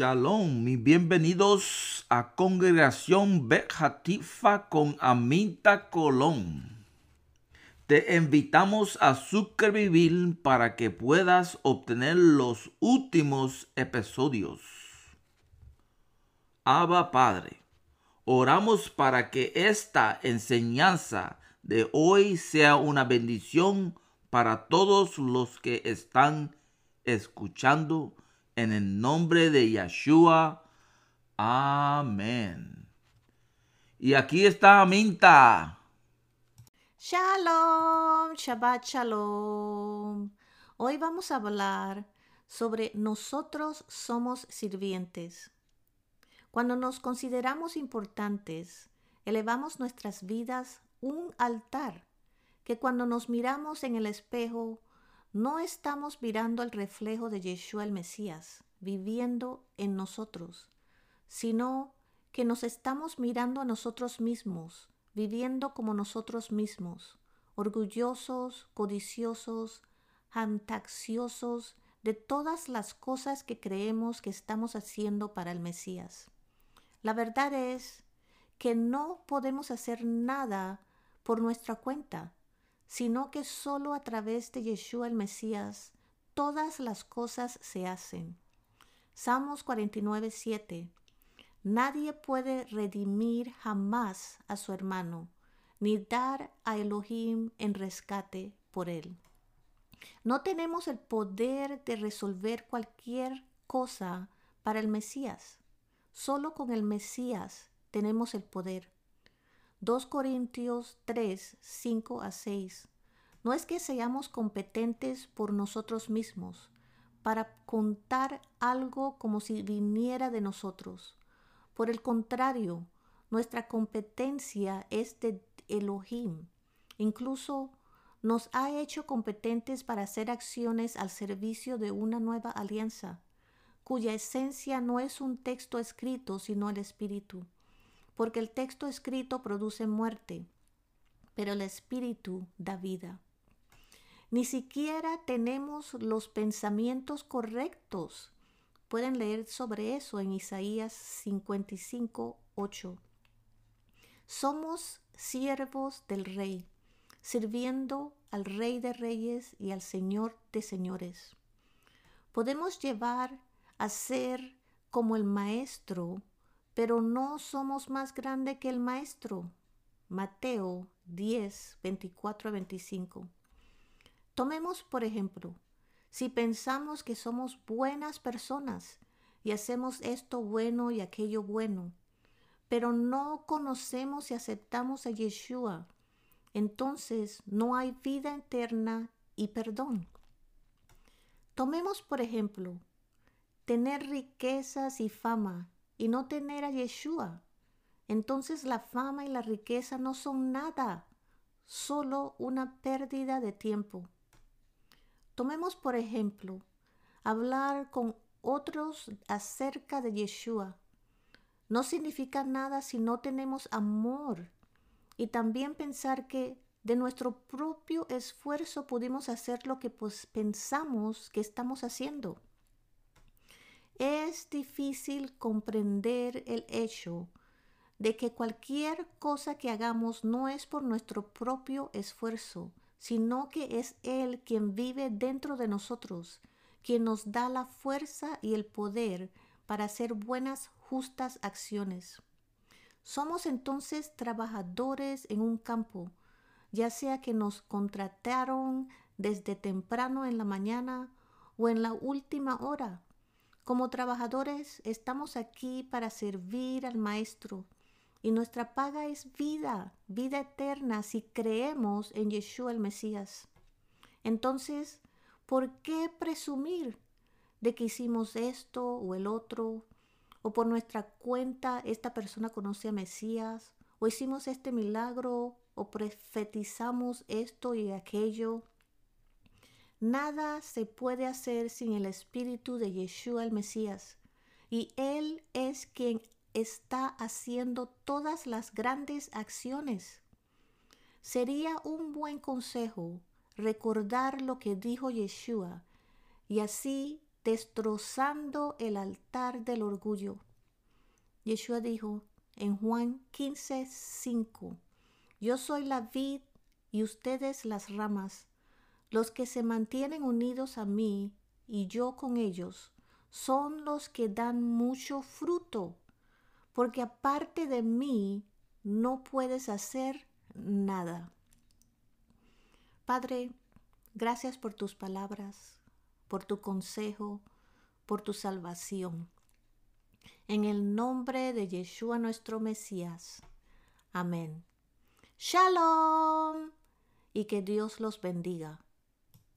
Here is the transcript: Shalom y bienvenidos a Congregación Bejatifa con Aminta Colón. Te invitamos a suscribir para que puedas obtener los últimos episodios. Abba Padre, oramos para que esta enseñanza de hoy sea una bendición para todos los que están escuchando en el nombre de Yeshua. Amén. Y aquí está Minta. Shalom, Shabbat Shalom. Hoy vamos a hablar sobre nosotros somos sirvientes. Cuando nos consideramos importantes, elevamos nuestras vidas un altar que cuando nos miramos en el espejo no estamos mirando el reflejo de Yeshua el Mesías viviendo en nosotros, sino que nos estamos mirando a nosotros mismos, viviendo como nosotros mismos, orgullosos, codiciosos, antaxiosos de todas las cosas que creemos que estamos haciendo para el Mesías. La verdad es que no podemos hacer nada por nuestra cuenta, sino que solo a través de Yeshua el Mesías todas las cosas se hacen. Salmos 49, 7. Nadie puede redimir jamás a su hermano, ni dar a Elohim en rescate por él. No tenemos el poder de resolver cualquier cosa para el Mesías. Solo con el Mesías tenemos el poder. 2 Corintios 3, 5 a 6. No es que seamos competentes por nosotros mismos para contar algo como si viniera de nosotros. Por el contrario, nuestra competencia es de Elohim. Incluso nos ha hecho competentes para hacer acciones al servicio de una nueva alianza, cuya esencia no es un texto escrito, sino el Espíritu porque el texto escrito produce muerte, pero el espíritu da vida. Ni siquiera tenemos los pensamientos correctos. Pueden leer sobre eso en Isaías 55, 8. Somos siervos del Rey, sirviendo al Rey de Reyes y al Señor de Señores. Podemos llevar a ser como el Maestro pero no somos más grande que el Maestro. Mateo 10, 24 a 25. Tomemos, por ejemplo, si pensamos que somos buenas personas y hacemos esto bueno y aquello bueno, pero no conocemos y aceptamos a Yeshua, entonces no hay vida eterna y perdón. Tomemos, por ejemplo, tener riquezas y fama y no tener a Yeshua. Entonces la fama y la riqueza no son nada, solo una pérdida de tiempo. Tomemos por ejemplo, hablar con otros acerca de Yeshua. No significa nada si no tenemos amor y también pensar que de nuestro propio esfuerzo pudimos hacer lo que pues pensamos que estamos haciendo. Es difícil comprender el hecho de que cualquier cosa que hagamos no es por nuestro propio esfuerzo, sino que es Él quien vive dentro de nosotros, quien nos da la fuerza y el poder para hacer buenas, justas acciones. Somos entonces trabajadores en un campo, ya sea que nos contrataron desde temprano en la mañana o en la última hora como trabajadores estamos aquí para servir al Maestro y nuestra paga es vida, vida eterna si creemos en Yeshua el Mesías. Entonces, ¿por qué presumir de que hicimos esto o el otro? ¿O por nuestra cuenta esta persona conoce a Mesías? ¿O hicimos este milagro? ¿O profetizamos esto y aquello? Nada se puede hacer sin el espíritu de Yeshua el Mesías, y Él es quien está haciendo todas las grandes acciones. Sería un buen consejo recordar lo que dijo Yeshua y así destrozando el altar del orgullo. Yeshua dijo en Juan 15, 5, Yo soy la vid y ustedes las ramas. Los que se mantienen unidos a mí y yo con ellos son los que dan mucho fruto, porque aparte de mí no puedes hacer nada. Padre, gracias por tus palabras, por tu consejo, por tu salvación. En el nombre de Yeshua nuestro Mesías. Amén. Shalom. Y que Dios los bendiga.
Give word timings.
Shalom 0.00 0.66
y 0.66 0.76
bienvenidos 0.76 2.06
a 2.08 2.34
Congregación 2.34 3.50
Bejatifa 3.50 4.70
con 4.70 4.96
Aminta 4.98 5.90
Colón. 5.90 6.86
Te 7.86 8.16
invitamos 8.16 8.96
a 9.02 9.14
suscribir 9.14 10.40
para 10.40 10.74
que 10.74 10.88
puedas 10.88 11.58
obtener 11.60 12.16
los 12.16 12.70
últimos 12.80 13.68
episodios. 13.76 14.62
Abba 16.64 17.10
Padre, 17.10 17.60
oramos 18.24 18.88
para 18.88 19.28
que 19.28 19.52
esta 19.54 20.18
enseñanza 20.22 21.40
de 21.62 21.90
hoy 21.92 22.38
sea 22.38 22.76
una 22.76 23.04
bendición 23.04 23.98
para 24.30 24.66
todos 24.68 25.18
los 25.18 25.60
que 25.60 25.82
están 25.84 26.56
escuchando 27.04 28.14
en 28.56 28.72
el 28.72 29.00
nombre 29.00 29.50
de 29.50 29.70
Yeshua. 29.70 30.64
Amén. 31.36 32.88
Y 33.98 34.14
aquí 34.14 34.46
está 34.46 34.84
Minta. 34.86 35.78
Shalom, 36.98 38.34
Shabbat 38.34 38.84
Shalom. 38.84 40.30
Hoy 40.76 40.96
vamos 40.96 41.30
a 41.30 41.36
hablar 41.36 42.06
sobre 42.46 42.90
nosotros 42.94 43.84
somos 43.88 44.46
sirvientes. 44.50 45.50
Cuando 46.50 46.76
nos 46.76 46.98
consideramos 46.98 47.76
importantes, 47.76 48.90
elevamos 49.24 49.78
nuestras 49.78 50.26
vidas 50.26 50.80
un 51.00 51.34
altar 51.38 52.04
que 52.64 52.78
cuando 52.78 53.06
nos 53.06 53.28
miramos 53.28 53.84
en 53.84 53.96
el 53.96 54.06
espejo 54.06 54.80
no 55.32 55.60
estamos 55.60 56.22
mirando 56.22 56.62
el 56.62 56.72
reflejo 56.72 57.30
de 57.30 57.40
Yeshua 57.40 57.84
el 57.84 57.92
Mesías 57.92 58.64
viviendo 58.80 59.64
en 59.76 59.94
nosotros, 59.94 60.68
sino 61.28 61.94
que 62.32 62.44
nos 62.44 62.64
estamos 62.64 63.18
mirando 63.18 63.60
a 63.60 63.64
nosotros 63.64 64.20
mismos, 64.20 64.88
viviendo 65.14 65.74
como 65.74 65.94
nosotros 65.94 66.50
mismos, 66.50 67.18
orgullosos, 67.54 68.68
codiciosos, 68.74 69.82
antaxiosos 70.30 71.76
de 72.02 72.14
todas 72.14 72.68
las 72.68 72.94
cosas 72.94 73.44
que 73.44 73.60
creemos 73.60 74.22
que 74.22 74.30
estamos 74.30 74.74
haciendo 74.74 75.34
para 75.34 75.52
el 75.52 75.60
Mesías. 75.60 76.28
La 77.02 77.12
verdad 77.12 77.52
es 77.52 78.02
que 78.58 78.74
no 78.74 79.22
podemos 79.26 79.70
hacer 79.70 80.04
nada 80.04 80.80
por 81.22 81.40
nuestra 81.40 81.76
cuenta, 81.76 82.32
sino 82.90 83.30
que 83.30 83.44
solo 83.44 83.94
a 83.94 84.02
través 84.02 84.50
de 84.50 84.64
Yeshua 84.64 85.06
el 85.06 85.14
Mesías 85.14 85.92
todas 86.34 86.80
las 86.80 87.04
cosas 87.04 87.56
se 87.62 87.86
hacen. 87.86 88.36
Salmos 89.14 89.62
49, 89.62 90.32
7. 90.32 90.90
Nadie 91.62 92.12
puede 92.12 92.64
redimir 92.64 93.52
jamás 93.52 94.40
a 94.48 94.56
su 94.56 94.72
hermano, 94.72 95.28
ni 95.78 95.98
dar 95.98 96.52
a 96.64 96.78
Elohim 96.78 97.52
en 97.58 97.74
rescate 97.74 98.56
por 98.72 98.88
él. 98.88 99.16
No 100.24 100.40
tenemos 100.40 100.88
el 100.88 100.98
poder 100.98 101.84
de 101.84 101.94
resolver 101.94 102.66
cualquier 102.66 103.44
cosa 103.68 104.30
para 104.64 104.80
el 104.80 104.88
Mesías. 104.88 105.60
Solo 106.10 106.54
con 106.54 106.72
el 106.72 106.82
Mesías 106.82 107.70
tenemos 107.92 108.34
el 108.34 108.42
poder. 108.42 108.90
2 109.82 110.04
Corintios 110.04 110.98
3, 111.06 111.56
5 111.58 112.20
a 112.20 112.32
6. 112.32 112.88
No 113.42 113.54
es 113.54 113.64
que 113.64 113.80
seamos 113.80 114.28
competentes 114.28 115.26
por 115.26 115.54
nosotros 115.54 116.10
mismos 116.10 116.68
para 117.22 117.56
contar 117.64 118.42
algo 118.58 119.16
como 119.16 119.40
si 119.40 119.62
viniera 119.62 120.28
de 120.28 120.42
nosotros. 120.42 121.16
Por 121.72 121.88
el 121.88 122.02
contrario, 122.02 122.86
nuestra 123.30 123.68
competencia 123.68 124.86
es 124.90 125.18
de 125.20 125.42
Elohim. 125.66 126.48
Incluso 126.98 127.70
nos 128.20 128.50
ha 128.52 128.70
hecho 128.70 129.06
competentes 129.06 129.82
para 129.82 130.02
hacer 130.02 130.30
acciones 130.30 130.98
al 130.98 131.08
servicio 131.08 131.78
de 131.78 131.90
una 131.90 132.20
nueva 132.20 132.50
alianza, 132.50 133.22
cuya 133.82 134.12
esencia 134.12 134.82
no 134.82 135.00
es 135.00 135.22
un 135.22 135.38
texto 135.38 135.78
escrito, 135.78 136.38
sino 136.38 136.68
el 136.68 136.76
Espíritu 136.76 137.46
porque 138.20 138.38
el 138.38 138.50
texto 138.50 138.86
escrito 138.86 139.40
produce 139.40 139.86
muerte, 139.86 140.44
pero 141.34 141.54
el 141.54 141.62
espíritu 141.62 142.46
da 142.58 142.76
vida. 142.76 143.18
Ni 144.30 144.44
siquiera 144.44 145.22
tenemos 145.24 145.94
los 145.94 146.28
pensamientos 146.28 147.24
correctos. 147.24 148.30
Pueden 148.88 149.18
leer 149.18 149.46
sobre 149.46 149.96
eso 149.96 150.20
en 150.20 150.34
Isaías 150.34 150.92
55, 150.92 152.36
8. 152.56 152.98
Somos 154.26 155.00
siervos 155.16 156.04
del 156.06 156.26
Rey, 156.26 156.68
sirviendo 157.22 158.12
al 158.30 158.44
Rey 158.44 158.80
de 158.80 158.92
Reyes 158.92 159.56
y 159.58 159.70
al 159.70 159.80
Señor 159.80 160.36
de 160.52 160.60
Señores. 160.60 161.36
Podemos 162.32 162.80
llevar 162.80 163.40
a 163.78 163.88
ser 163.88 164.58
como 164.90 165.16
el 165.16 165.24
Maestro 165.24 166.20
pero 166.80 167.02
no 167.02 167.38
somos 167.38 167.90
más 167.90 168.14
grande 168.14 168.58
que 168.58 168.70
el 168.70 168.80
Maestro. 168.80 169.52
Mateo 170.08 170.88
10, 171.04 171.76
24 171.82 172.48
a 172.48 172.52
25. 172.52 173.28
Tomemos, 174.34 174.82
por 174.82 175.04
ejemplo, 175.04 175.54
si 176.08 176.30
pensamos 176.30 177.04
que 177.04 177.16
somos 177.16 177.62
buenas 177.66 178.18
personas 178.18 178.98
y 179.44 179.50
hacemos 179.50 180.00
esto 180.00 180.40
bueno 180.40 180.90
y 180.90 181.02
aquello 181.02 181.42
bueno, 181.42 181.92
pero 182.70 182.94
no 182.94 183.44
conocemos 183.44 184.30
y 184.30 184.34
aceptamos 184.34 185.04
a 185.04 185.10
Yeshua, 185.10 185.86
entonces 186.54 187.42
no 187.44 187.76
hay 187.76 187.94
vida 188.02 188.36
eterna 188.36 189.10
y 189.36 189.48
perdón. 189.48 190.08
Tomemos, 191.54 192.00
por 192.00 192.22
ejemplo, 192.22 192.80
tener 193.66 194.08
riquezas 194.08 195.02
y 195.02 195.10
fama 195.10 195.69
y 196.00 196.08
no 196.08 196.24
tener 196.28 196.64
a 196.64 196.70
Yeshua. 196.70 197.42
Entonces 198.08 198.64
la 198.64 198.78
fama 198.78 199.26
y 199.26 199.28
la 199.28 199.42
riqueza 199.42 199.98
no 199.98 200.14
son 200.14 200.50
nada, 200.50 201.04
solo 201.66 202.36
una 202.38 202.80
pérdida 202.80 203.38
de 203.38 203.52
tiempo. 203.52 204.08
Tomemos 205.34 205.76
por 205.76 205.96
ejemplo, 205.96 206.62
hablar 207.22 207.90
con 207.90 208.16
otros 208.40 209.10
acerca 209.28 210.00
de 210.00 210.14
Yeshua. 210.14 210.78
No 211.68 211.82
significa 211.82 212.44
nada 212.44 212.80
si 212.80 212.98
no 212.98 213.20
tenemos 213.20 213.68
amor 213.70 214.48
y 215.18 215.26
también 215.26 215.74
pensar 215.74 216.28
que 216.28 216.58
de 216.82 216.96
nuestro 216.96 217.32
propio 217.46 218.06
esfuerzo 218.08 218.86
pudimos 218.86 219.28
hacer 219.28 219.66
lo 219.66 219.78
que 219.78 219.90
pues 219.90 220.24
pensamos 220.24 221.28
que 221.28 221.40
estamos 221.40 221.84
haciendo. 221.84 222.40
Es 224.00 224.48
difícil 224.48 225.36
comprender 225.36 226.42
el 226.46 226.64
hecho 226.68 227.28
de 227.98 228.16
que 228.16 228.32
cualquier 228.32 229.06
cosa 229.18 229.56
que 229.56 229.68
hagamos 229.68 230.24
no 230.24 230.48
es 230.48 230.64
por 230.64 230.82
nuestro 230.82 231.34
propio 231.34 231.90
esfuerzo, 231.92 232.72
sino 232.98 233.50
que 233.50 233.78
es 233.78 233.96
Él 234.02 234.40
quien 234.40 234.74
vive 234.74 235.10
dentro 235.10 235.58
de 235.58 235.68
nosotros, 235.68 236.40
quien 236.82 237.04
nos 237.04 237.30
da 237.30 237.50
la 237.50 237.66
fuerza 237.66 238.38
y 238.40 238.54
el 238.54 238.64
poder 238.64 239.30
para 239.66 239.84
hacer 239.84 240.14
buenas, 240.14 240.70
justas 240.78 241.38
acciones. 241.42 242.22
Somos 243.02 243.44
entonces 243.44 244.16
trabajadores 244.16 245.26
en 245.28 245.42
un 245.42 245.58
campo, 245.58 246.10
ya 246.72 246.88
sea 246.88 247.20
que 247.20 247.34
nos 247.34 247.60
contrataron 247.60 248.88
desde 249.18 249.56
temprano 249.56 250.24
en 250.24 250.38
la 250.38 250.44
mañana 250.44 251.12
o 251.58 251.68
en 251.68 251.82
la 251.82 251.92
última 251.92 252.56
hora 252.56 253.02
como 253.64 253.90
trabajadores 253.90 254.80
estamos 254.84 255.36
aquí 255.36 255.82
para 255.82 256.10
servir 256.10 256.86
al 256.86 256.96
Maestro 256.96 257.66
y 258.22 258.32
nuestra 258.32 258.74
paga 258.74 259.06
es 259.06 259.32
vida, 259.36 259.94
vida 260.06 260.40
eterna 260.40 261.02
si 261.02 261.22
creemos 261.22 262.12
en 262.14 262.30
Yeshua 262.30 262.72
el 262.72 262.78
Mesías. 262.78 263.48
Entonces, 264.24 265.00
¿por 265.46 265.70
qué 265.82 266.10
presumir 266.18 266.98
de 267.60 267.74
que 267.74 267.84
hicimos 267.84 268.36
esto 268.36 268.96
o 268.96 269.14
el 269.14 269.26
otro? 269.26 269.86
¿O 270.42 270.52
por 270.52 270.66
nuestra 270.66 271.02
cuenta 271.18 271.80
esta 271.84 272.14
persona 272.14 272.50
conoce 272.50 272.88
a 272.88 272.92
Mesías? 272.92 273.72
¿O 273.98 274.06
hicimos 274.06 274.48
este 274.48 274.72
milagro? 274.72 275.56
¿O 275.74 275.90
profetizamos 275.90 277.24
esto 277.28 277.74
y 277.74 277.90
aquello? 277.90 278.62
Nada 280.00 280.62
se 280.62 280.86
puede 280.86 281.26
hacer 281.26 281.68
sin 281.68 281.92
el 281.92 282.06
espíritu 282.06 282.78
de 282.78 282.90
Yeshua 282.90 283.44
el 283.44 283.52
Mesías, 283.52 284.16
y 284.70 284.88
Él 284.96 285.42
es 285.52 285.86
quien 285.86 286.22
está 286.54 287.06
haciendo 287.06 287.86
todas 288.04 288.46
las 288.46 288.72
grandes 288.72 289.28
acciones. 289.34 290.22
Sería 291.20 291.76
un 291.84 292.12
buen 292.12 292.38
consejo 292.38 293.20
recordar 293.56 294.40
lo 294.40 294.58
que 294.58 294.74
dijo 294.74 295.10
Yeshua 295.10 295.84
y 296.48 296.60
así 296.60 297.20
destrozando 297.44 298.76
el 298.78 298.96
altar 298.96 299.64
del 299.64 299.82
orgullo. 299.82 300.38
Yeshua 301.44 301.80
dijo 301.80 302.22
en 302.56 302.76
Juan 302.76 303.20
15, 303.32 303.86
5, 303.86 304.76
Yo 305.40 305.58
soy 305.58 305.84
la 305.84 306.00
vid 306.00 306.40
y 306.90 307.02
ustedes 307.02 307.64
las 307.64 307.90
ramas. 307.90 308.49
Los 309.10 309.30
que 309.30 309.44
se 309.44 309.62
mantienen 309.62 310.22
unidos 310.22 310.78
a 310.78 310.84
mí 310.84 311.32
y 311.66 311.86
yo 311.88 312.16
con 312.16 312.36
ellos 312.36 312.92
son 313.30 313.84
los 313.84 314.08
que 314.08 314.28
dan 314.28 314.62
mucho 314.62 315.22
fruto, 315.22 315.96
porque 316.72 317.02
aparte 317.02 317.66
de 317.66 317.82
mí 317.82 318.44
no 318.82 319.22
puedes 319.24 319.68
hacer 319.68 320.26
nada. 320.54 321.32
Padre, 323.04 323.52
gracias 324.14 324.56
por 324.58 324.74
tus 324.74 324.94
palabras, 324.94 325.80
por 326.28 326.44
tu 326.44 326.60
consejo, 326.60 327.40
por 328.06 328.22
tu 328.22 328.32
salvación. 328.32 329.28
En 330.46 330.64
el 330.64 330.94
nombre 330.94 331.52
de 331.52 331.68
Yeshua 331.68 332.18
nuestro 332.18 332.58
Mesías. 332.58 333.42
Amén. 334.12 334.64
Shalom. 335.38 336.72
Y 337.32 337.44
que 337.44 337.62
Dios 337.62 338.00
los 338.00 338.20
bendiga. 338.20 338.80